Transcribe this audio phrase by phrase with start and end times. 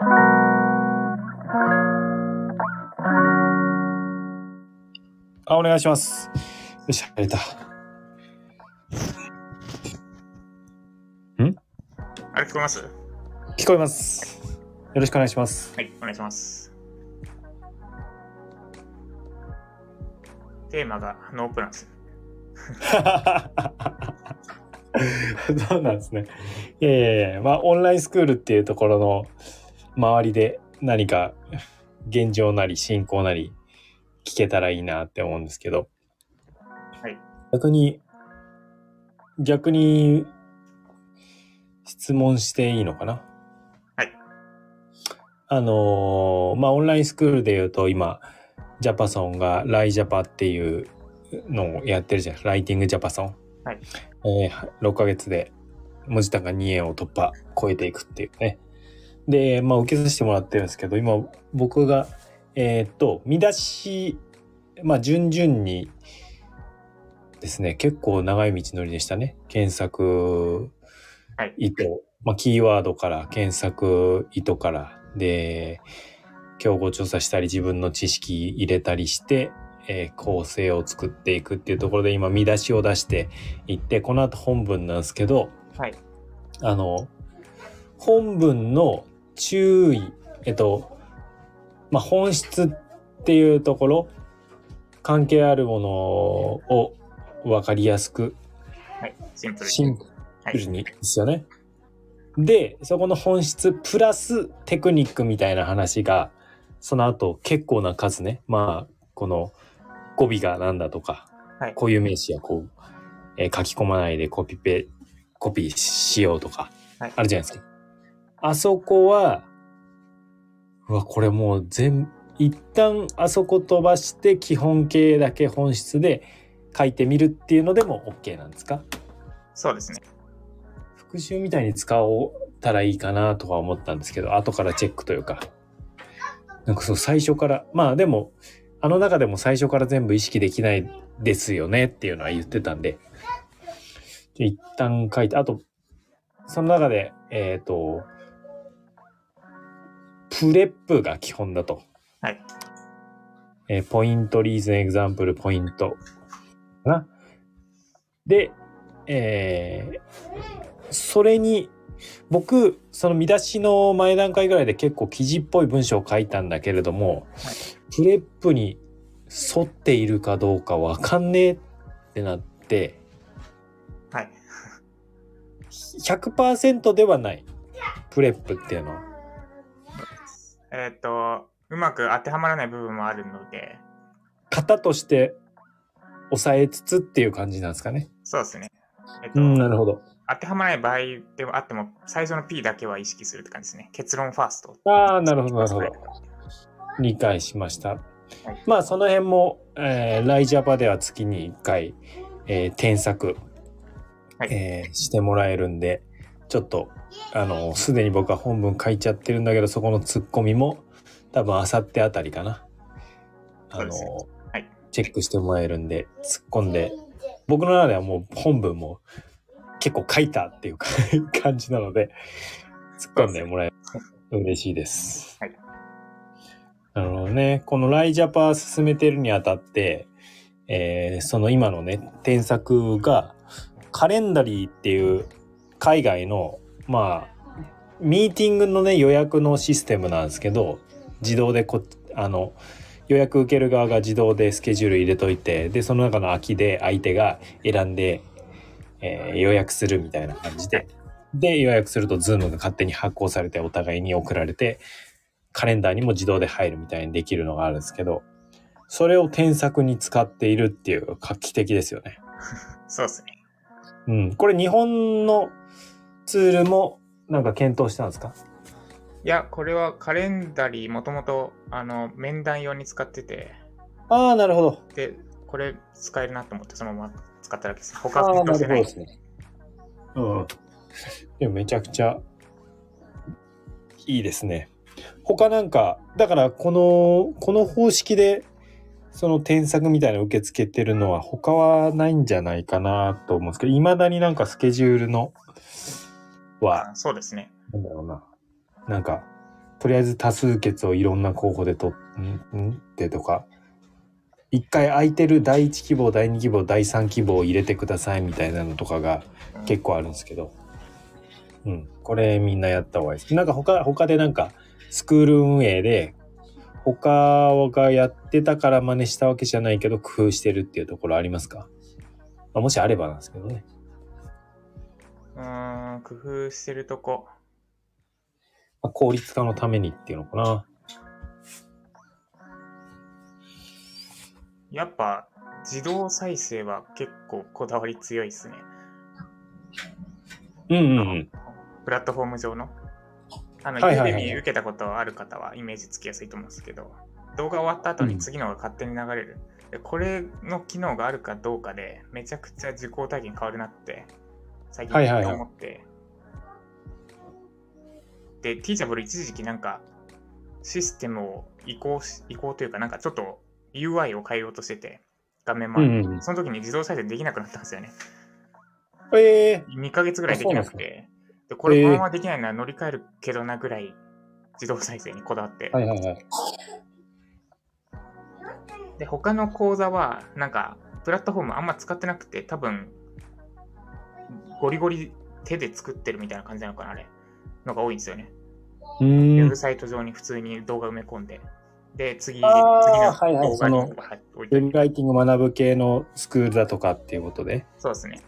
[0.00, 1.16] あ、
[5.56, 6.30] お願いします。
[6.86, 7.38] よし、入れた。
[12.32, 12.84] あれ聞こえます？
[13.56, 14.56] 聞こえます。
[14.94, 15.74] よろしくお願いします。
[15.74, 16.72] はい、お願いします。
[20.70, 21.90] テーマがノープランス。
[25.68, 26.26] そうなんですね。
[26.80, 29.26] いやいやいや、まあ、オンラインスクールっていうところの
[29.98, 31.32] 周りで何か
[32.08, 33.52] 現状なり進行なり
[34.24, 35.88] 聞けたらいいなって思うんですけど。
[37.02, 37.18] はい。
[37.52, 38.00] 逆に、
[39.40, 40.24] 逆に
[41.84, 43.22] 質問していいのかな？
[43.96, 44.12] はい。
[45.48, 48.20] あのーまあ、オンラインスクールで言うと今、
[48.78, 50.86] ジャパソンがライジャパっていう
[51.48, 52.36] のをやってるじゃん。
[52.44, 53.36] ライティングジャパソン。
[53.64, 53.80] はい。
[54.24, 55.50] えー6ヶ月で
[56.06, 58.58] 文字単価2円を突破、超えていくっていうね。
[59.28, 62.08] で、まあ受けさせてもらってるんですけど、今僕が、
[62.54, 64.18] えーっと、見出し、
[64.82, 65.90] まあ順々に
[67.40, 69.36] ですね、結構長い道のりでしたね。
[69.48, 70.70] 検索
[71.36, 71.84] はい意図、
[72.24, 75.80] まあキーワードから、検索意図から、で、
[76.58, 79.52] 競合調査したり自分の知識入れたりして、
[79.88, 83.28] えー構成を作っていくっていうところで今見出しを出して
[83.66, 85.94] いってこの後本文なんですけどはい。
[86.60, 87.08] あの
[87.96, 89.04] 本文の
[89.38, 90.12] 注意
[90.44, 90.98] えっと
[91.90, 94.08] まあ本質っていうところ
[95.02, 96.94] 関係あるものを
[97.44, 98.34] 分かりやすく
[99.00, 99.14] はい。
[99.34, 99.70] シンプルに。
[99.70, 99.86] シン
[100.44, 100.52] はい。
[100.52, 101.44] プルにですよね。
[102.36, 106.30] でそこの本質プラステクニックみたいな話が
[106.80, 109.52] その後結構な数ねまあこの
[110.16, 111.26] 語尾がなんだとか、
[111.58, 112.70] はい固有名詞やこう、
[113.36, 114.86] えー書き込まないでコピペ
[115.38, 117.67] コピーしようとか、はいあるじゃないですか。
[118.40, 119.44] あそこは
[120.88, 126.22] うわこれもう全一旦あそこ飛ばして基本形だけ本質で
[126.76, 128.82] 書いてみるっていうのでも OK なんですか？
[129.54, 130.00] そうですね。
[130.96, 135.40] 復習みたいに使おたらいいかなとは思ったんですけど後からチェックというか。
[136.64, 138.30] なんかそう最初からまあでも
[138.80, 142.98] あの中でも最初から全部意識できないですよねっていうのは言ってたんで。
[144.34, 145.60] で一旦書いてあと
[146.46, 148.02] その中でえっ、と
[150.38, 151.82] PREP が基本だと。
[152.20, 152.40] はい。
[153.68, 155.96] えー point、reason、example、point。
[156.84, 157.06] かな。
[158.26, 158.50] で、
[159.06, 161.68] えーそれに、
[162.30, 167.26] 僕、その見出しの前段階ぐらいで結構記事っぽい文章を書いたんだけれども、
[167.94, 168.78] PREP に
[169.56, 171.58] 沿っているかどうかわかんねえっ
[172.14, 172.98] てなって、
[174.10, 174.30] はい。
[175.70, 177.44] 100%ではない。
[178.10, 179.07] PREP っていうのは。
[180.70, 183.78] えっ、と、うまく当てはまらない部分もあるので、
[184.50, 185.34] 型として
[186.30, 188.10] 抑えつつっていう感じなんですかね。
[188.24, 188.68] そうですね。
[189.24, 190.02] えっ、と、うん、なるほど。
[190.28, 190.98] 当てはまらない場合
[191.36, 193.90] ではあっても、最初の P だけは意識するって感じですね。
[193.92, 194.74] 結論ファースト。
[194.90, 195.88] ああ、なるほど、なるほど。
[197.00, 197.98] 理解しました。
[198.66, 201.94] まあ、その辺も、えー、ライジャパでは月に1回、
[202.46, 203.36] えー添削、
[204.38, 206.02] はいえーしてもらえるんで、
[206.48, 206.88] ちょっと、
[207.32, 210.78] あの、すでに僕は本文書いちゃってるんだけど、そこのツッコミも、
[211.32, 212.64] 多分、あさってあたりかな。
[213.70, 213.94] あの、
[214.52, 216.92] はいチェックしてもらえるんで、突っ込んで、
[217.46, 219.00] 僕の中ではもう本文も
[219.80, 220.86] 結構書いたっていうか
[221.42, 222.10] 感じなので、
[222.98, 223.74] 突っ込んでもらえる
[224.30, 225.36] と嬉しいです。
[225.40, 225.52] はい
[226.94, 227.62] なるほどね。
[227.64, 230.08] このライジャパ進めてるにあたって、
[230.66, 233.36] えーその今のね、添削が、
[233.92, 235.24] カレンダリーっていう
[235.78, 237.38] 海外の、まあ、
[238.00, 240.78] ミーティングのね、予約のシステムなんですけど、
[241.20, 241.82] 自動でこ、
[242.14, 242.52] あの、
[243.08, 248.22] 予約受ける側が自動でスケジュール入れといて、で、その中の空きで相手が選んで、
[249.00, 250.86] えー予約するみたいな感じで、
[251.34, 254.78] で、予約すると Zoom が勝手に発行されてお互いに送られて、
[255.52, 258.22] カレンダーにも自動で入るみたいにできるのがあるんですけど、
[258.88, 262.18] それを添削に使っているっていう画期的ですよね。
[262.88, 263.32] そうですね。
[264.06, 264.34] うん。
[264.34, 265.50] これ日本の
[266.28, 268.34] ツールもなんか検討したんですか？
[269.24, 273.54] いや、これはカレンダリー、もともと、あの、面談用に使ってて、
[274.10, 274.82] ああ、なるほど。
[274.94, 277.94] で、これ使えるなと思って、そのまま使っただけです。
[277.96, 278.82] あ他は使ってない。
[278.82, 279.06] ですね。
[280.16, 280.46] うん。
[281.38, 282.18] でもめちゃくちゃ
[284.06, 284.68] いいですね。
[285.24, 288.44] 他なんか、だからこの、この方式で、
[289.12, 295.32] その添削みたいなの受け付けてるのは他はないんじゃないかなと思うんですけど、未だになんかスケジュールの
[296.60, 297.50] は、あそうですね。
[297.72, 298.24] なんだろうな。
[298.88, 299.22] なんか、
[299.78, 302.70] とりあえず多数決をいろんな候補でとんん？
[302.72, 303.44] ってとか
[304.50, 309.22] 一回空いてる第1希望第2希望第3希望を入れてくださいみたいなのとかが
[309.56, 310.50] うん結構あるんですけど、
[311.66, 313.34] うん、これみんなやった方がいいです。
[313.34, 314.50] なんか他他でなんか
[314.90, 316.14] スクール運営で
[316.84, 321.68] 他がやってたから真似したわけじゃないけど工夫してるっていうところありますか、
[322.54, 323.64] まあ、もしあればなんですけどね。
[325.38, 327.28] うーん、工夫してるとこ。
[328.82, 330.66] まあ、効率化のためにっていうのかな。
[334.70, 335.28] やっぱ
[335.60, 338.54] 自動再生は結構こだわり強いですね。
[340.68, 341.30] うんうんうん。
[341.84, 342.68] プラットフォーム上の。
[343.64, 346.92] あの、はいはいはい受けたことある方はイメージつきやすいと思うんですけど、
[347.36, 349.38] 動画終わった後に次のが勝手に流れる。
[349.70, 354.06] でこれの機能があるかどうかで、めちゃくちゃ受講体験変わるなって、
[354.72, 355.34] 最近はいはいはい。
[355.34, 355.84] 思って。
[358.42, 359.80] で、ティーチャブル一時期なんか、
[360.62, 363.40] システムを移行し、移行というか、なんかちょっと
[363.74, 365.00] UI を変えようとしてて、
[365.44, 366.22] 画面周りうんうんうん。
[366.22, 367.90] その時に自動再生できなくなったんですよね。
[369.14, 371.08] ええ2ヶ月ぐらいできなくて、
[371.48, 373.94] でこれこのままできないのは乗り換えるけどなぐらい
[374.60, 376.18] 自動再生にこだわって、はいはいはい。
[378.98, 382.90] で、他の講座はなんかプラットフォームあんま使ってなくて、多分
[384.60, 385.12] ゴリゴリ
[385.44, 387.06] 手で作ってるみたいな感じなのかな、あれ。
[387.64, 388.30] のが多いんですよね。
[389.00, 389.56] うウェブ。
[389.56, 391.40] サイト上に普通に動画埋め込んで、
[391.96, 397.66] で、次、次のはいはい動画にその置いてウェブライティング学ぶ系のスクールだとかっていうことで。
[397.78, 398.20] そうですね。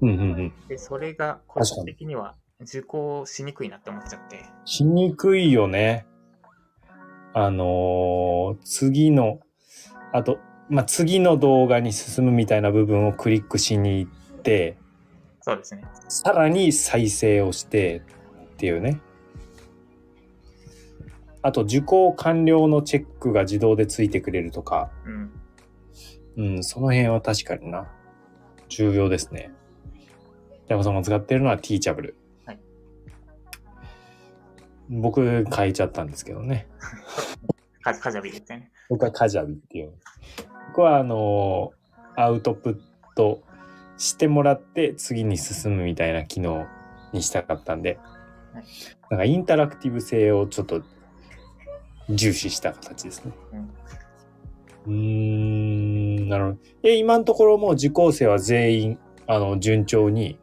[0.00, 0.52] うんうんうん。
[0.68, 6.06] で、それが個人的には受講しにくいなって思っちゃって、しにくいよね。
[7.34, 9.40] あのー次の、
[10.12, 10.38] あと、
[10.68, 14.12] まあ、次の動画に進むみたいな部分をクリックしに行っ
[14.42, 14.78] て、
[15.48, 15.82] そうですね。
[16.10, 18.02] さらに再生をして
[18.54, 19.00] っていうね。
[21.40, 24.90] あと、受講完了のチェックが自動でついてくれるとか、
[26.36, 26.54] うん。
[26.56, 27.88] うん、その辺は確かにな。
[28.68, 29.50] 重要ですね。
[30.68, 32.12] ジャコさんが使ってるのは Teachable。
[32.44, 32.58] はい
[34.90, 36.66] 僕変えちゃったんですけどね。
[37.82, 38.70] カカジャビですよね。
[38.88, 39.92] 僕はカジャビっていう。
[40.68, 41.72] 僕はあの
[42.16, 42.78] アウトプッ
[43.14, 43.42] ト
[43.98, 46.66] してもらって次に進むみたいな機能
[47.12, 47.98] にしたかったんで、
[49.10, 50.82] なんかインタラクティブ性をちょっと
[52.08, 53.32] 重視した形ですね。
[54.86, 56.58] うーん、なるほど。
[56.82, 60.38] え、今のところもう受講生は全員、あの、順調に、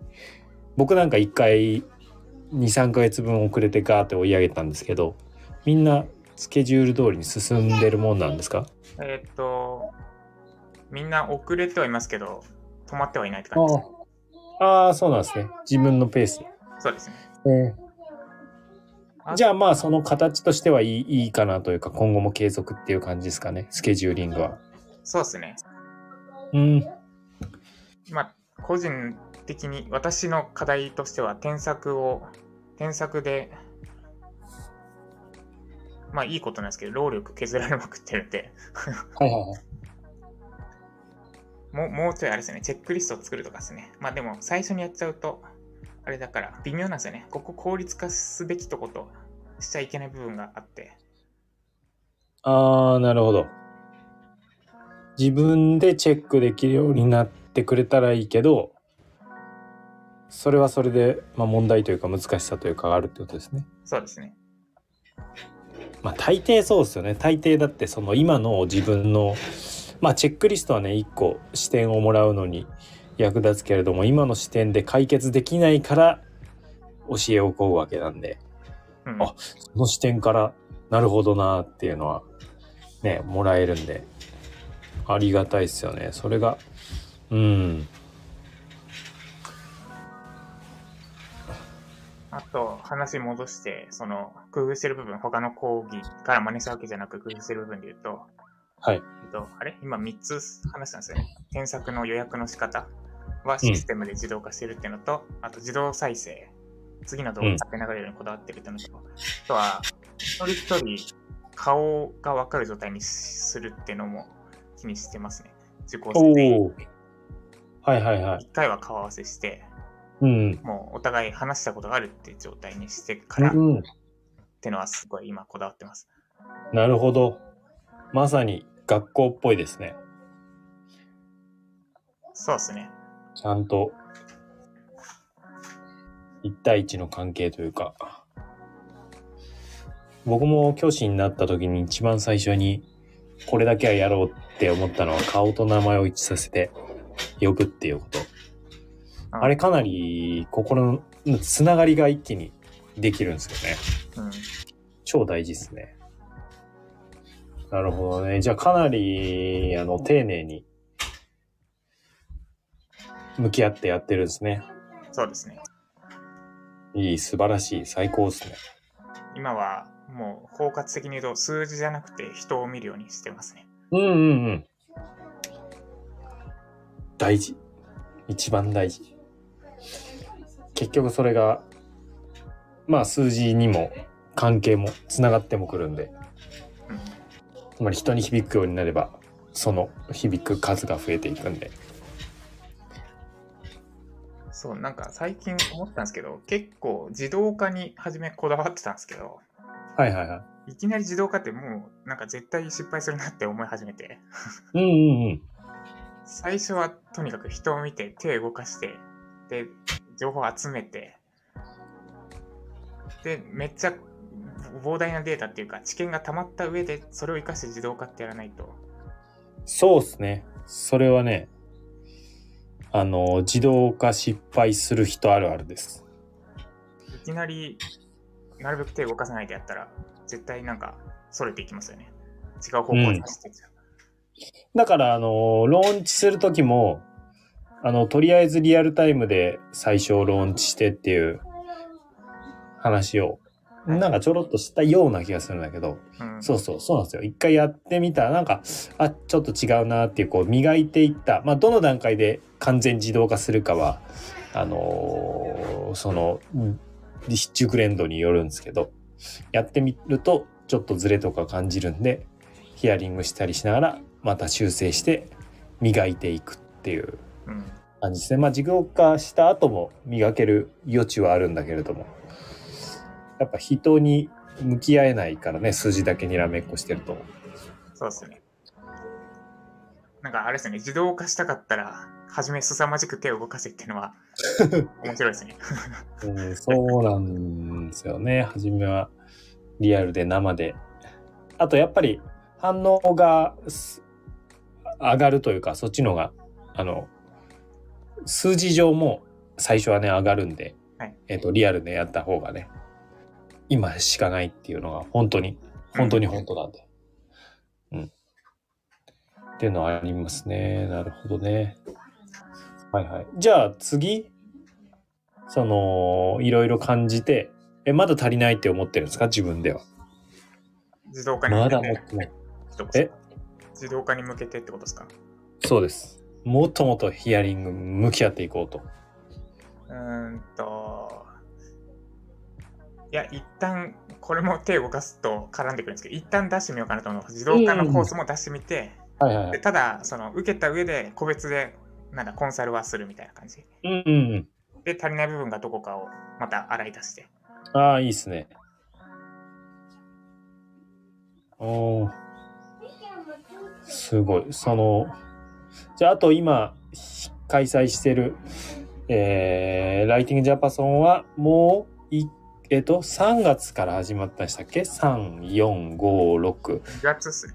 [0.77, 1.83] 僕なんか一回、2、
[2.51, 5.15] 3ヶ月分遅れてガーって追い上げたんですけど、
[5.65, 6.05] みんな
[6.35, 8.67] スケジュール通りに進んでるもんなんですか？
[9.01, 9.91] えっと、
[10.91, 12.43] みんな遅れてはいますけど、
[12.95, 13.89] 止まってはいないって感じです。
[14.59, 15.49] ああ、そうなんですね。
[15.69, 16.47] 自分のペースで。
[16.79, 17.09] そうです
[17.45, 17.75] ね。
[19.35, 23.67] じゃあまあその形としてはいいいいかなというか今後も継続っていう感じですかね。
[23.71, 24.57] スケジューリングは。
[25.03, 25.55] そうですね。
[26.53, 26.87] うん。
[28.11, 29.15] まあ、個人
[29.45, 32.23] 的に私の課題としては添削を、
[32.77, 33.51] 添削で、
[36.13, 38.53] まあいいことなんですけど、労力削られまくってるんで、
[39.17, 39.59] はいはいはい。
[41.75, 43.91] もうもうちょいあれですね、チェックリストを作るとかですね。
[43.99, 45.43] まあでも最初にやっちゃうと、
[46.05, 47.27] あれだから微妙なんですよね。
[47.29, 49.09] ここ効率化すべきとこと
[49.59, 50.93] しちゃいけない部分があって。
[52.43, 53.47] ああ、なるほど。
[55.19, 58.71] 自分でチェックできるようになってくれたらいいけど、
[60.29, 63.65] それはそれで、まあ、問題というか難しさというかがあるってことですね。
[63.83, 64.33] そうですね。
[66.03, 67.15] まあ大抵そうですよね。
[67.15, 69.35] 大抵だってその今の自分の、
[70.01, 72.67] まあチェックリストはね、一個視点をもらうのに
[73.17, 76.21] 役立つけれども、今の視点で解決できないから
[77.09, 78.37] 教えを請うわけなんで、
[79.05, 80.53] うん、あその視点から
[80.89, 82.23] なるほどなっていうのは
[83.03, 84.03] ね、もらえるんで、
[85.07, 86.09] ありがたいですよね。
[86.11, 86.57] それが、
[87.29, 87.87] うん。
[92.31, 98.21] あと、話戻して、その、工夫してる部分、他の講義から真似したわけじゃなく工夫してる部分で言うと、
[98.81, 99.01] はい。
[99.35, 99.77] と、あれ？
[99.83, 100.39] 今3つ
[100.71, 101.25] 話したんですよね。
[101.51, 102.87] 添削の予約の仕方
[103.43, 106.49] はシステムで自動化してるっていうのと、あと自動再生、
[107.05, 109.81] 次の動画って流れるようにこだわってるっていうのと、あとは、
[110.17, 111.15] 一人一人
[111.53, 114.27] 顔が分かる状態にするっていうのも
[114.77, 115.53] 気にしてますね。
[115.87, 116.87] 受講生全員おー
[117.83, 118.37] はいはいはい。
[118.41, 119.63] 一回は顔合わせして、
[120.21, 120.59] うん。
[120.63, 123.83] もうお互い話したことがあるっていう状態にしてからっうん。
[124.61, 126.07] ていうのはすごい今こだわってます。
[126.73, 127.37] なるほど。
[128.13, 129.95] まさに学校っぽいですね。
[132.33, 132.89] そうですね。
[133.33, 133.91] ちゃんと、
[136.43, 137.95] 一対一の関係というか。
[140.25, 142.83] 僕も教師になった時に一番最初に
[143.45, 146.71] これだけはやろうって思ったのは顔と名前を一致させて
[147.39, 148.19] 呼ぶっていうこと。
[149.31, 152.51] ああれかなり心のつながりが一気に
[152.97, 154.27] できるんですよね。
[154.27, 154.31] うん。
[155.03, 155.95] 超大事ですね。
[157.75, 158.39] なるほどね。
[158.39, 160.65] じゃあかなり、あの、丁寧に
[163.37, 164.63] 向き合ってやってるんですね。
[165.11, 165.59] そうですね。
[166.93, 168.55] いい、素晴らしい、最高ですね。
[169.35, 173.67] 今はもう包括的に言うと数字じゃなくて人を見るようにしてますね。
[173.91, 174.11] うんうんう
[174.51, 174.65] ん。
[177.17, 177.57] 大事。
[178.29, 179.01] 一番大事。
[180.75, 181.61] 結局それが、
[182.87, 183.91] まあ数字にも
[184.33, 186.24] 関係もつながってもくるんで、うん。
[187.75, 189.09] つまり人に響くようになれば、
[189.53, 191.71] その響く数が増えていくんで。
[194.51, 199.39] そう、なんか最近思ったんですけど、結構自動化に初めこだわってたんですけど、
[199.97, 200.71] はいはいはい。
[200.71, 204.19] いきなり自動化ってもうなんか絶対失敗するなって思い始めて、
[204.73, 205.41] うんうんうん。
[206.23, 208.95] 最初はとにかく人を見て手を動かして、
[209.49, 209.65] で、
[210.17, 211.17] 情報を集めて、
[213.23, 213.93] で、めっちゃ
[214.83, 218.75] 膨大なデータっていうか知見が溜まった上でそれを生かして自動化ってやらないと、
[219.65, 220.45] そうですね。
[220.67, 221.49] それはね、
[222.91, 226.05] あの、自動化失敗する人あるあるです。
[227.23, 227.77] いきなり
[228.59, 229.87] なるべく手を動かさないでやったら、
[230.27, 230.95] 絶対なんか
[231.31, 232.11] それていきますよね。
[232.65, 233.69] 違う方向に走ってちゃう。
[234.75, 237.01] だから、あの、ローンチするときも、
[237.83, 241.41] あの、とりあえずリアルタイムで最初ローンチしてっていう
[242.77, 243.44] 話を、はい
[243.87, 247.21] なんかちょろっとしたような気がするんだけど、うん、そうそう、そうなんですよ。
[247.21, 248.61] 一回やってみたら、なんか、
[248.97, 251.41] あ、ちょっと違うなっていう、こう、磨いていった。
[251.45, 253.99] まあ、どの段階で完全自動化するかは、
[254.53, 256.79] あのーその、うん
[257.27, 258.91] 熟練度によるんですけど、
[259.51, 262.27] やってみると、ちょっとズレとか感じるんで、
[262.75, 265.27] ヒアリングしたりしながら、また修正して、
[265.81, 267.63] 磨いていくっていううん。
[268.01, 268.37] 感じですね。
[268.37, 272.05] まあ、自動化した後も磨ける余地はあるんだけれども、
[273.39, 274.29] やっぱ人に
[274.61, 277.17] 向き合えないからね、数字だけにらめっこしてると。
[277.93, 278.41] そうですね。
[280.21, 284.13] なんかあれですね、自動化したかったら、初め凄まじく手を動かせっていうのは
[285.05, 285.55] 面白いですね。
[286.23, 288.43] うん、そうなんですよね。
[288.43, 289.09] 初めは
[289.79, 290.75] リアルで生で。
[291.57, 292.21] あとやっぱり
[292.57, 294.03] 反応がす
[294.99, 296.31] 上がるというか、そっちのが、
[296.73, 297.07] あの、
[298.25, 299.23] 数字上も
[299.57, 302.67] 最初はね、上がるんで、はいえっ、と、リアルでやった方がね、
[303.69, 305.57] 今しかないっていうのが本当に、
[305.95, 306.87] 本当に本当なんで。
[307.91, 308.03] うん。
[308.03, 310.87] っていうのはありますね。
[310.87, 311.77] なるほどね。
[312.91, 313.27] はいはい。
[313.37, 314.31] じゃあ次、
[315.47, 317.51] その、いろいろ感じて、
[317.85, 319.27] え、まだ足りないって思ってるんですか？
[319.27, 319.81] 自分では。
[321.07, 322.25] 自動化にま向けてだもって
[322.71, 323.05] ことですえ？
[323.05, 323.15] か
[323.71, 325.07] 自動化に向けてってことですか？
[325.63, 326.23] そうです。
[326.43, 328.81] もっともっとヒアリング向き合っていこうと。
[329.87, 331.24] うーんと、
[333.11, 339.51] いや、一旦、これも手を動かすと絡んでくるんですけど、一旦出してみようかなと思うの自動化のコースも出してみて、はいはいはい。
[339.53, 341.75] でただ、その、受けた上で個別で、
[342.11, 343.63] なんだ、コンサルはするみたいな感じ。
[343.83, 344.47] うん。
[344.83, 346.07] で、足りない部分がどこかを
[346.39, 347.27] また洗い出して。
[347.73, 348.47] ああ、いいっすね。
[351.57, 352.25] おー
[353.83, 354.45] すごい。
[354.51, 355.07] その、
[355.97, 356.75] じゃあ、あと今、
[357.47, 358.35] 開催してる、
[359.07, 362.27] えー、ライティングジャパソンは、もう、い、
[362.69, 366.81] えっ、と、3月から始まったんでしたっけ ?3、4、5、6。
[366.81, 367.53] 2月っすね。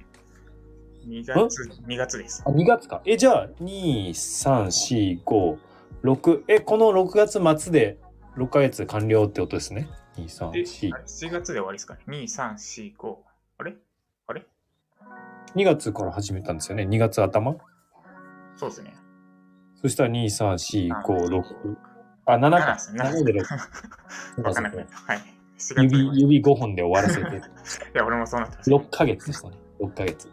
[1.06, 2.42] 2月、2月です。
[2.46, 3.02] あ、2月か。
[3.04, 5.58] え、じゃあ、2、3、4、5、
[6.04, 6.44] 6。
[6.48, 7.98] え、この6月末で
[8.36, 10.98] 6ヶ月完了ってことですね？2、3、で、4あ。
[10.98, 13.16] れ？7月で終わりですかね？2、3、4、5。
[13.58, 13.74] あれ？
[14.28, 14.46] あれ
[15.56, 17.56] ？2月から始めたんですよね？2月頭？
[18.56, 18.94] そうですね。
[19.82, 21.76] そしたら2、3、4、あ5、6。
[22.26, 22.78] あ、7 7かで。
[22.78, 23.00] すね。
[23.02, 23.44] 7で6。
[24.38, 24.70] わかんな。
[24.70, 25.18] はい。
[25.58, 27.36] 4月で終わ指、り指5本で終わらせて。
[27.36, 27.40] い
[27.94, 28.70] や、俺もそうなってます。
[28.70, 29.56] 6ヶ月でしたね。
[29.80, 30.28] 6ヶ月。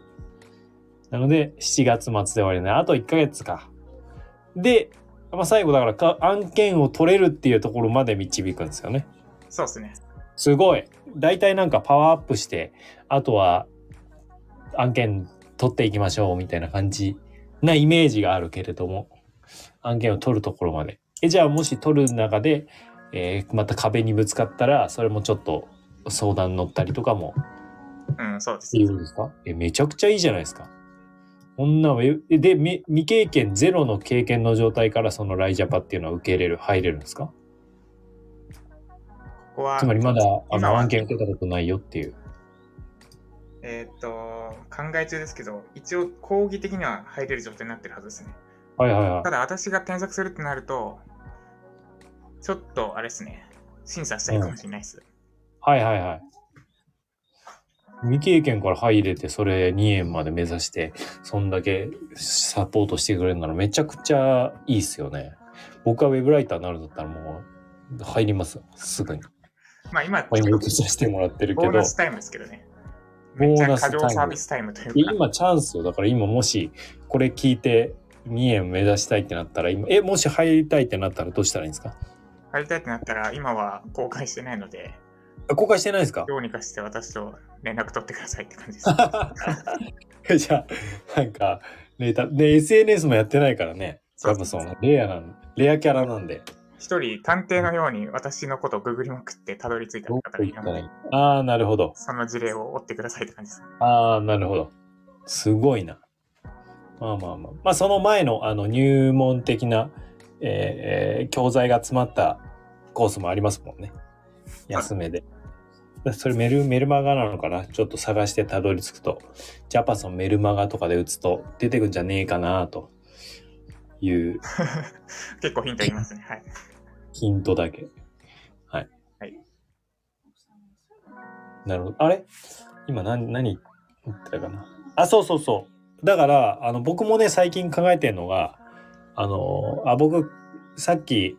[1.10, 2.70] なので、7月末で終わりね。
[2.70, 3.68] あと1ヶ月か。
[4.56, 4.90] で、
[5.30, 9.06] まあ、最後だからか案件を取れるっていうところまで導くんですよね。
[9.48, 9.92] そうですね。
[10.36, 10.84] すごい。
[11.16, 12.72] 大体なんかパワーアップして、
[13.08, 13.66] あとは
[14.76, 17.16] 案件取っていきましょうみたいな感じ
[17.60, 19.08] なイメージがあるけれども、
[19.82, 21.00] 案件を取るところまで。
[21.22, 22.66] え、じゃあもし取る中で、
[23.12, 25.68] えーまた壁にぶつかったら、それもちょっと
[26.08, 27.34] 相談乗ったりとかも
[28.18, 28.84] うん、そうですい。
[28.84, 29.30] うんですか？
[29.44, 30.68] え、めちゃくちゃいいじゃないですか。
[31.56, 31.96] こんな、
[32.30, 37.26] え、で、み未経験ゼロの経験の状態からそのライジャパっていうのは受け入れる、入れるんですか？
[37.26, 37.32] こ
[39.56, 42.14] こは、つまりまだあの案件受けたことないよっていう。
[43.62, 44.08] えーっと、
[44.70, 48.32] 考え中ですけど、一応講義的には入れる状態になってるはずですね。
[48.76, 49.30] はいはいはいた。
[49.32, 51.00] だ私が添削するってなると、
[52.40, 53.44] ちょっとあれですね、
[53.84, 55.02] 審査したいかもしれないです。
[55.60, 56.22] はいはいはい。
[58.02, 60.92] 未経験から入れて、それ2円まで目指して、
[61.24, 65.32] そんだけサポートしてくれるならめちゃくちゃいいっすよね。
[65.84, 67.40] 僕はウェブライターになるんだったらも
[67.98, 68.60] う入ります。
[68.76, 69.22] すぐに。
[69.90, 71.84] まあ今、まあ今受けさせてもらってるけどボーナ。
[71.84, 72.64] スタイムですけどね。
[73.34, 74.92] めっちゃ過剰サービスタイムというか。
[74.94, 75.82] 今チャンスよ。
[75.82, 76.70] だから今もし
[77.08, 77.94] これ聞いて
[78.28, 81.96] 2円目指したいってなったら今、え、もし入りたいってなったらどうしたらいいんですか？
[82.52, 84.94] 入りたいってなったら、今は公開してないので、
[85.50, 86.24] あ公開してないですか？
[86.28, 88.86] どうにかして私と連絡取ってくださいって感じです。
[90.48, 90.66] じゃ
[91.16, 91.60] あ、なんか、
[91.98, 94.00] ネタ、で、SNS もやってないからね。
[94.16, 96.42] そう多分その、レアなん、レアキャラなんで。
[96.78, 101.92] 一人探偵のように私のことをググりまくってたどり着いたど方がいるので、ああ、なるほど。
[101.96, 103.62] その事例を追ってくださいって感じです。
[103.80, 104.70] ああ、なるほど。
[105.26, 105.98] すごいな。
[107.00, 107.52] まあまあまあ。
[107.64, 109.90] まあ、その前の、あの、入門的な、
[110.40, 112.38] えーえー教材が詰まった
[112.94, 113.92] コースもありますもんね。
[114.68, 115.24] 安めで。
[116.12, 117.66] それメル、メルマガなのかな？
[117.66, 119.20] ちょっと探してたどり着くと、
[119.68, 122.90] ジャパソンメルマガとかで打つと出てくんじゃねえかなと
[124.00, 124.40] いう
[125.42, 126.24] 結構ヒントありますね。
[126.26, 126.42] はい。
[127.12, 127.88] ヒントだけ。
[128.66, 128.88] はい。
[129.18, 129.34] はい。
[131.66, 131.96] なるほど。
[131.98, 132.24] あれ？
[132.86, 133.58] 今何、何
[134.06, 134.64] 言ってたかな？
[134.96, 135.66] あ、そうそうそ
[136.02, 136.06] う。
[136.06, 138.58] だから、あの、僕もね、最近考えてるのが、
[139.20, 140.30] あの、あ、僕、
[140.76, 141.36] さっき、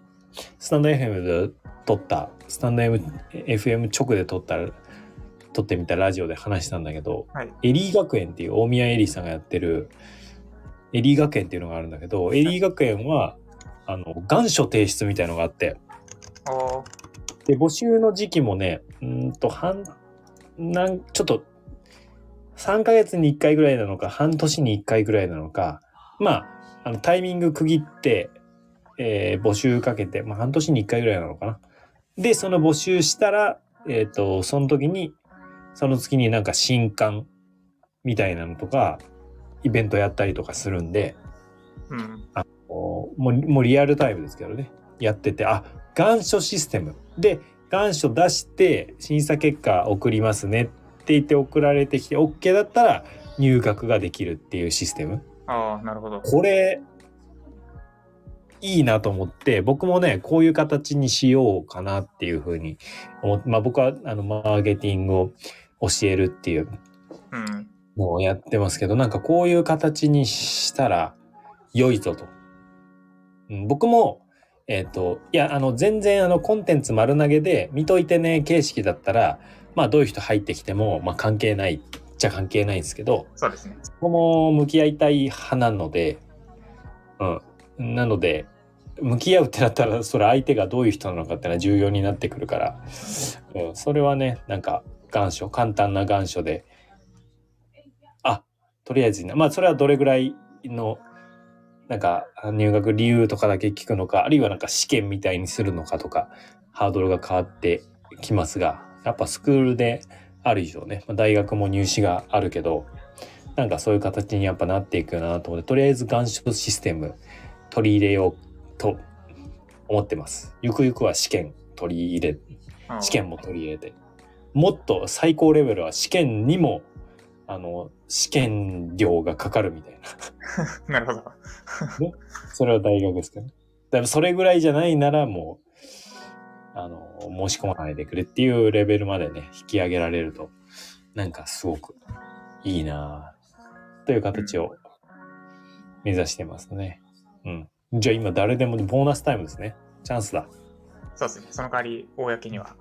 [0.57, 1.53] スタンド FM で
[1.85, 4.57] 撮った、スタンド M FM 直で撮った、
[5.53, 7.53] 撮ってみたラジオで話したんだけど、はい。
[7.63, 9.89] エリー学園っていう大宮エリーさんがやってる
[10.91, 13.37] エリー学園っていうのがあるんだけど、エリー学園は、
[13.85, 15.77] あの、願書提出みたいのがあって、
[17.45, 19.85] で、募集の時期もね、うーんと、半、
[20.57, 21.45] なん、ちょっと、
[22.57, 25.79] 3ヶ月に1回ぐらいなのか、半年に1回ぐらいなのか、
[26.19, 28.29] まあ、あの、タイミング区切って、
[28.97, 31.59] えー募集かけて、まあ、半年に1回ぐらいなのかな。
[32.17, 35.13] で、その募集したら、えっ、と、その時に、
[35.73, 37.25] その月になんか新刊
[38.03, 38.99] みたいなのとか、
[39.63, 41.15] イベントやったりとかするんで、
[41.89, 42.23] うん。
[42.69, 45.63] もうもうもうリアルタイムですけどねやっててあ
[45.95, 47.39] 願書システムで
[47.71, 50.65] 願書出して審査結果送りますねっ
[51.05, 53.03] て言って送られてきて OK だったら
[53.37, 56.21] 入学ができるっていうシステムああ、なるほど。
[56.21, 56.81] これ
[58.61, 62.77] いいなと思って僕もねこういう形にしようかなっていうふうに
[63.23, 65.31] 思って、まあ、僕はあのマーケティングを
[65.79, 66.67] 教えるっていう
[67.31, 67.67] うん。
[67.97, 71.15] のをやってますけど、なんかこういう形にしたら
[71.73, 72.25] 良いぞと。
[73.49, 74.21] うん僕も、
[74.67, 79.39] えっ、と、いや、あの、全然あの、コンテンツ丸投げで見といてね、形式だったら、
[79.73, 81.81] まあ、どういう人入ってきても、まあ、関係ない
[82.19, 83.77] じゃ関係ないんですけど、そうですね。
[83.81, 86.19] そこも向き合いたい派なので、
[87.19, 87.95] うん。
[87.95, 88.45] なので、
[89.01, 92.81] 向き合うってなったら、それ相手がどういう人なのかってのは重要になってくるから、
[93.55, 96.65] うん、それはね、なんか、願書、簡単な願書で、
[98.21, 98.43] あ、
[98.83, 100.99] とりあえずな、まあ、それはどれぐらいの、
[101.87, 106.29] なんか、入学理由とかだけ聞くのか、あるいはなんか試験みたいにするのかとか、
[106.73, 107.81] ハードルが変わって
[108.21, 110.01] きますが、やっぱスクールで
[110.43, 112.85] ある以上ね、まあ大学も入試があるけど、
[113.55, 117.15] なんかそういう形にやっぱなっていくよなと思って、とりあえず願書システム
[117.69, 118.97] 取り入れようと
[119.87, 120.55] 思ってます。
[120.61, 122.59] ゆくゆくは試験取り入れ、うん
[123.01, 123.93] 試験も取り入れて、
[124.53, 126.81] もっと最高レベルは試験にも、
[127.45, 129.99] あの、試験料がかかるみたい
[130.87, 130.89] な。
[130.99, 131.23] なるほど。
[132.53, 133.45] それは大学ですけど。
[133.45, 135.68] だからそれぐらいじゃないならもう、
[136.83, 140.49] あの、申し込まないでくれっていうレベルまでね、引き上げられると、
[141.15, 141.95] なんかすごく
[142.63, 144.75] いいなぁという形を
[146.03, 147.01] 目指してますね。
[147.45, 147.69] うん。
[147.93, 149.75] じゃあ今誰でもボーナスタイムですね。
[150.03, 150.47] チャンスだ。
[151.15, 151.47] そうですね。
[151.51, 152.75] その代わり、公には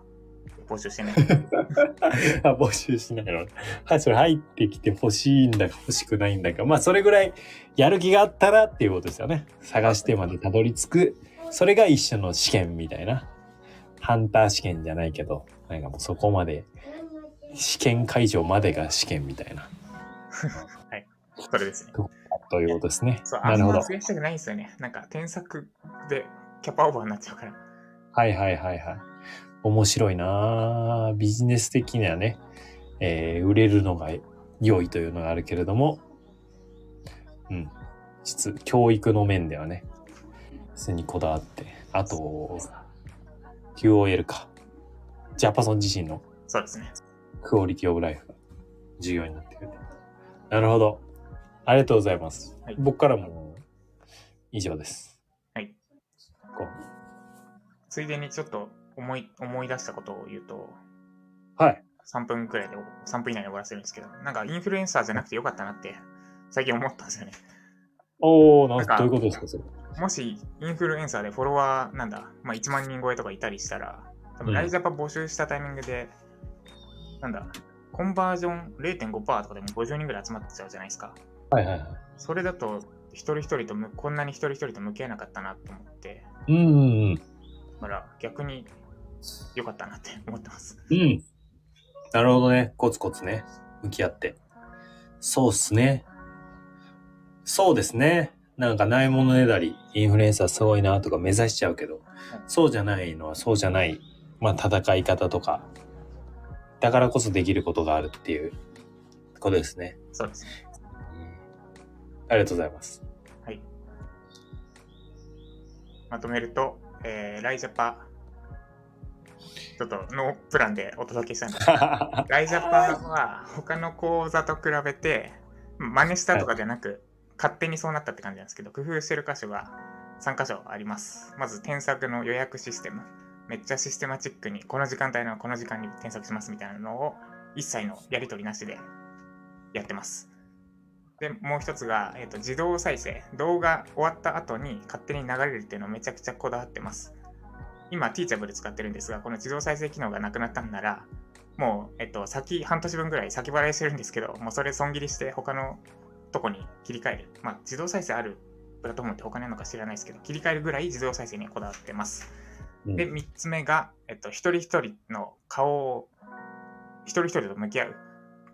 [0.68, 1.14] 募集してない。
[2.44, 3.46] あ募集しないの。
[3.84, 6.64] はい、それ入ってきて欲しいんだか欲しくないんだか。
[6.64, 7.32] まあそれぐらい
[7.76, 9.46] やる気があったらっていうことですよね。
[9.60, 11.16] 探してまでたどり着く。
[11.50, 13.28] それが一緒の試験みたいな。
[14.00, 16.64] ハンター試験じゃないけど、なんかもうそこまで、
[17.54, 19.68] 試験会場までが試験みたいな。
[21.50, 21.92] それですね。
[22.50, 23.20] ということですね。
[23.24, 23.78] そう、なるほど。
[23.78, 24.74] ま増やしたくないんですよね。
[24.78, 25.68] なんか、添削
[26.08, 26.24] で
[26.62, 27.54] キャパオーバーになっちゃうから。
[28.12, 28.98] はいはいはいはい。
[29.62, 32.38] 面白いなぁビジネス的にはね、
[33.00, 34.08] えー売れるのが
[34.60, 35.98] 良いというのがあるけれども、
[37.50, 37.70] うん。
[38.24, 39.84] 実、教育の面ではね、
[40.74, 42.58] それにこだわって、あと、
[43.78, 44.48] QOL か。
[45.36, 46.92] ジャパソン自身のそうですね。
[47.44, 48.34] クオリティオブライフ。
[48.96, 49.78] 授業になってくれて。
[50.50, 51.00] なるほど。
[51.64, 52.58] ありがとうございます。
[52.64, 53.54] はい僕からも
[54.50, 55.20] 以上です。
[55.54, 55.76] はい。
[56.56, 56.66] こう
[57.88, 60.70] ついでにちょっと思い思い出したことを言うと、
[61.56, 61.84] はい。
[62.12, 65.94] 3分くらいで、3分以内で終わらせるんですけど、なんかインフルエンサーじゃなくてよかったなって
[66.50, 67.32] 最近思ったんですよね。
[68.18, 69.62] おー、なんなんかどういうことですか、それ。
[69.98, 74.02] もしインフルエンサーでフォロワーなんだ、まあ、1万人超えとかいたりしたら、
[74.36, 76.08] 多分うんライジャパ募集したタイミングで、
[77.20, 77.46] なんだ、
[77.92, 81.12] コンバージョン0.5%とかでも50人ぐらい集まっちゃうじゃないですか。
[81.50, 81.88] はいはいはい。
[82.16, 82.80] それだと、
[83.12, 87.14] 一人一人とむ、こんなに一人一人と向き合えなかったなと思って、うんうんうん。
[87.16, 87.22] だ
[87.80, 88.66] から逆に
[89.54, 90.78] 良かったなって思ってます。
[90.90, 91.24] うん。
[92.12, 92.74] なるほどね。
[92.76, 93.44] コツコツね。
[93.82, 94.36] 向き合って。
[95.20, 96.04] そうっすね。
[97.44, 98.37] そうですね。
[98.58, 102.00] なんかないものねだり、インフルエンサーすごいなとか目指しちゃうけど、
[102.48, 104.00] そうじゃないのはそうじゃない、
[104.40, 105.62] まあ戦い方とか、
[106.80, 108.52] だからこそできることがあるっていう
[109.38, 109.96] ことですね。
[110.12, 110.50] そうですね。
[112.28, 113.02] ありがとうございます。
[113.44, 113.60] はい。
[116.10, 118.08] まとめると、えー、ライジャパ、
[119.78, 125.32] ちょっとノープランでお届けしたんですが ライジャパは他の講座と比べて
[125.78, 127.00] 真似したとかじゃなく、
[127.38, 129.70] 勝手にそうなったって感じなんですけど工夫してる箇所が
[130.20, 131.34] 3箇所あります。
[131.38, 133.02] まず添削の予約システム。
[133.48, 137.14] めっちゃシステマチックにこの時間帯のこの時間に添削しますみたいなのを
[137.54, 138.78] 一切のやり取りなしで
[139.72, 140.28] やってます。
[141.20, 143.22] でもう一つが、えー、と自動再生。
[143.36, 147.14] 動画終わった後に勝手に流れるっていうのをめちゃくちゃこだわってます。
[147.90, 151.04] 今 Teachable 使ってるんですがこの自動再生機能がなくなったんなら
[151.58, 155.76] もう、えっと、先半年分ぐらい先払いしてるんですけど、もうそれ損切りして他の
[156.30, 157.28] とこに切り替える。
[157.42, 158.38] まあ、自動再生ある
[158.82, 162.30] プラットフォームって他にあるのか知らないですけど、切り替えるぐらい自動再生にはこだわってます。
[162.32, 162.48] うん
[162.96, 166.08] で、3つ目が、えっと、一人一人の顔を、
[167.04, 167.94] 一人一人と向き合う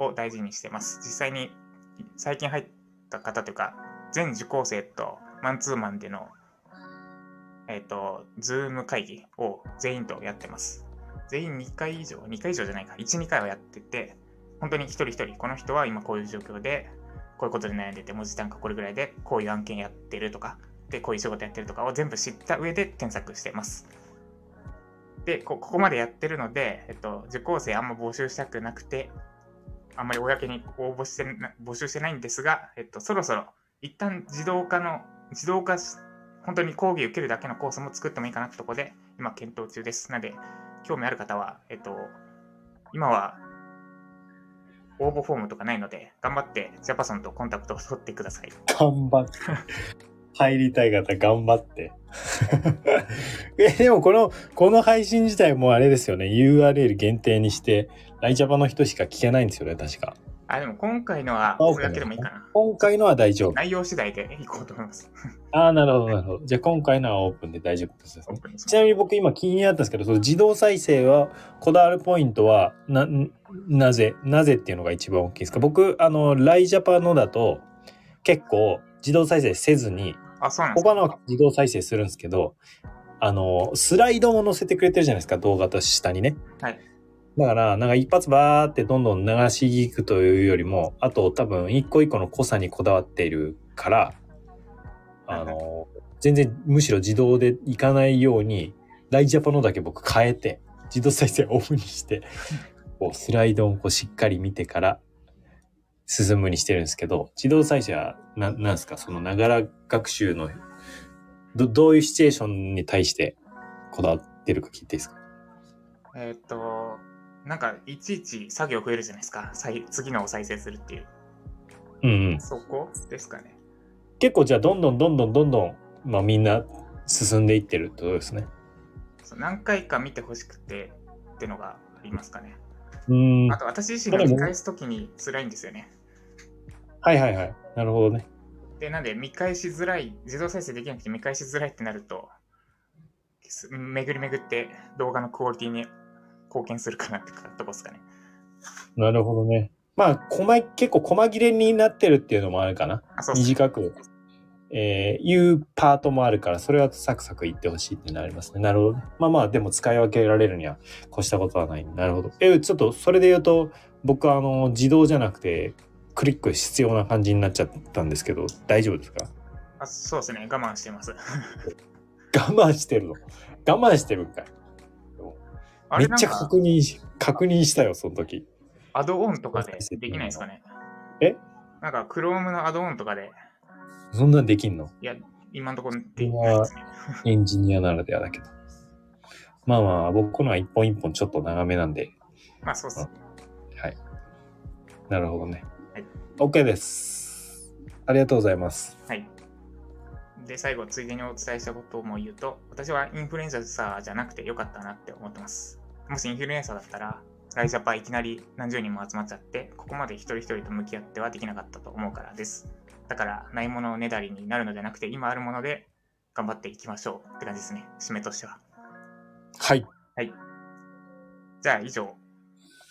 [0.00, 0.98] を大事にしてます。
[0.98, 1.50] 実際に
[2.16, 2.66] 最近入っ
[3.10, 3.74] た方というか、
[4.12, 6.28] 全受講生とマンツーマンでの、
[7.68, 10.87] えっと、ズーム会議を全員とやってます。
[11.28, 14.16] 全員2回以上、2回以上じゃないか、1、2回はやってて、
[14.60, 16.90] 本当に一人一人、この人は今こういう状況で、
[17.38, 20.59] こういうことで悩んでて、文字単価これぐらいで、こういう案件やってるとか、
[20.90, 23.88] で、こういう仕事やってるとかを全部知った上で添削してます。
[25.25, 29.11] で、ここまでやってるので、えっと、受講生あんま募集したくなくて、
[29.97, 33.47] あんまり公に応募してな、募集してないんですが、えっと、そろそろ、
[33.81, 35.97] 一旦自動化の、自動化し、
[36.44, 40.11] 本当に講義受けるだけのコースも作ってもいいかなってとこで、今検討中です。
[40.12, 40.35] なので、
[40.85, 41.97] 興味ある方は、えっと、
[42.92, 43.38] 今は
[44.98, 48.48] 応募フォームとかないので、頑張ってジャパソンとコンタクトを取ってください。
[48.78, 49.38] 頑張って。
[50.37, 51.92] 入りたい方頑張って。
[53.59, 56.26] え、でもこの、この配信自体もあれですよね。
[56.26, 57.88] URL 限定にして、
[58.20, 60.14] ライジャパの人しか聞けないんですよね、確か。
[60.46, 62.44] あ、でも今回のはあこれだけでもいいかな。
[62.52, 63.52] 今回のは大丈夫。
[63.52, 65.11] 内容次第でいこうと思います。
[65.52, 66.44] ああ、なるほど、なるほど。
[66.44, 68.24] じゃあ今回のはオープンで大丈夫ですね。
[68.57, 71.28] ちなみに僕今気になったんですけど、その自動再生は、
[71.61, 73.09] こだわるポイントは、な、
[73.68, 75.61] なぜ、なぜっていうのが一番大きいですか？
[75.61, 77.61] 僕、あの、ライジャパのだと、
[78.22, 80.90] 結構自動再生せずに、あ、そうなんですか？
[80.90, 82.54] 他のは自動再生するんですけど、
[83.20, 86.37] あの、スライドも載せてくれてるじゃないですか、動画と下にね。
[86.61, 86.78] はい。
[87.37, 94.14] だから、なんか一発バーってどんどん流し聞くというよりも、あと多分一個一個の濃さにこだわっているから、
[95.27, 95.88] あの、
[96.20, 98.73] 全然むしろ自動でいかないように、
[99.11, 102.23] ライジャパのだけ僕変えて、自動再生オフにして、
[103.01, 105.01] こうスライドをこうしっかり見てから
[106.07, 110.51] 進むにしてるんですけど、自動再生はな、なんですか、そのながら学習の、
[111.57, 113.37] ど、どういうシチュエーションに対して
[113.90, 115.16] こだわってるか聞いていいですか？
[116.16, 116.57] えーっと、
[117.44, 119.50] なんかいちいち作業増えるじゃないですか。
[119.52, 121.07] 再次のを再生するっていう。
[122.02, 122.40] うんうん。
[122.40, 123.54] そこですかね。
[124.18, 126.64] 結構じゃあどんどんどんどんどんどん、まあみんな
[127.07, 128.46] 進んでいってるってことですね。
[129.37, 130.92] 何回か見てほしくて
[131.35, 132.57] ってのがありますかね。
[133.09, 133.52] うーん。
[133.52, 135.90] あと私自身が見返すときに辛いんですよね。
[137.00, 137.54] はいはいはい。
[137.76, 138.26] なるほどね。
[138.78, 142.28] で、なんで見返しづらい、自動再生できなくて見返しづらいってなると、
[143.42, 145.87] す巡り巡って動画のクオリティに
[146.54, 148.00] 貢献するかなってとこですかね。
[148.96, 149.70] なるほどね。
[149.96, 153.02] まあ、細い結構細切れになってるっていうのもあるかな。
[153.34, 153.94] 短く、
[154.70, 158.60] えー、言うパートもあるから、それはサクサク言ってほしいってなりますね。
[158.60, 159.04] なるほどね。
[159.18, 160.78] まあまあ、でも使い分けられるには
[161.12, 161.84] 越したことはない。
[161.84, 162.32] なるほど。
[162.40, 163.70] え、ちょっとそれで言うと、
[164.04, 165.74] 僕はあの、自動じゃなくて、
[166.14, 169.26] クリック必要な感じになっちゃったんですけど、大丈夫ですか？
[169.80, 170.46] あそうですね。
[170.50, 171.14] 我慢してます。
[172.36, 173.14] 我慢してるの？
[173.66, 174.44] 我慢してるんかい。
[175.94, 178.46] あめっちゃ確認し、確認したよ、その時。
[178.92, 180.62] アドオンとかでできないですかね？
[181.20, 181.37] え？
[181.80, 183.30] なんか Chrome のアドオンとかで、
[184.12, 184.90] そんなんできんの？
[185.02, 185.14] いや、
[185.52, 186.85] 今のところできないですね。
[187.24, 188.46] エンジニアならではだけど。
[189.66, 192.11] まあまあ、僕のは一本一本ちょっと長めなんで。
[192.62, 193.00] まあそうっす。
[193.00, 193.96] はい。
[195.09, 195.64] なるほどね。
[195.92, 196.04] はい。
[196.38, 197.74] OK です。
[198.07, 198.98] ありがとうございます。
[199.09, 199.26] はい。
[200.46, 205.80] で、最後、ついでにお伝えしたことも言うと、私はインフルエンサーじゃなくてよかったなって思ってます。
[206.08, 207.20] もしインフルエンサーだったら、
[207.56, 212.68] ライジャパいきなり何十人も集まっちゃって、ここまで一人一人と向き合ってはできなかったと思うからです。
[213.08, 215.86] だから、ないものねだりになるのではなくて、今あるもので
[216.34, 217.84] 頑張っていきましょうって感じですね。
[218.00, 218.58] 締めとしては。
[220.16, 220.32] はい。
[221.62, 222.14] じゃあ、以上。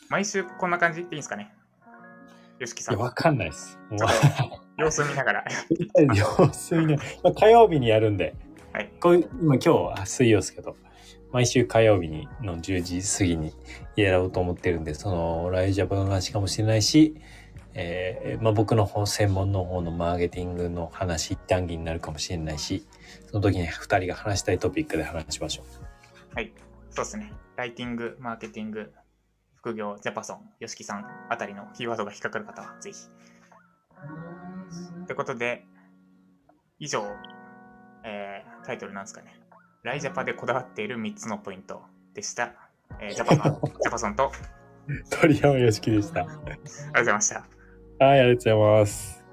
[0.10, 1.54] 毎週こんな感じでいいんですかね？
[2.60, 2.98] よしきさん。
[2.98, 3.78] わかんないです。
[4.78, 5.46] 様子見ながら。
[6.16, 6.98] 様子見ね。
[7.24, 8.36] まあ、火曜日にやるんで、
[8.72, 8.92] はい。
[9.00, 10.78] こう今今日は水曜ですけど、
[11.34, 13.54] 毎週火曜日にの10時過ぎに
[13.96, 17.16] やろうと思ってるんで、そのライジャパの話かもしれないし、
[17.74, 22.86] えーまあ、僕の方専門の方のマーケティングの話談義になるかもしれないし、
[23.32, 26.36] その時に2人が話したいトピックで話しましょう。
[26.36, 26.54] はい。
[26.92, 27.34] そうですね。
[27.56, 28.94] ライティング、マーケティング、
[29.56, 32.98] 副業、ジャパソン、ヨシキさんあたりのキーワードが引っかかる方はぜひ。
[35.08, 35.66] ということで、
[36.78, 37.04] 以上、
[38.04, 39.43] えータイトルなんですかね。
[39.84, 41.82] ライジャパでこだわっている3つのポイント
[42.14, 42.54] でした。
[43.00, 46.22] えー ジャパソン、ジャパソンと、ありがと鳥山よしきでした。
[46.22, 46.26] う
[46.96, 47.46] ございました。
[48.00, 49.24] はい、ありがとうございます。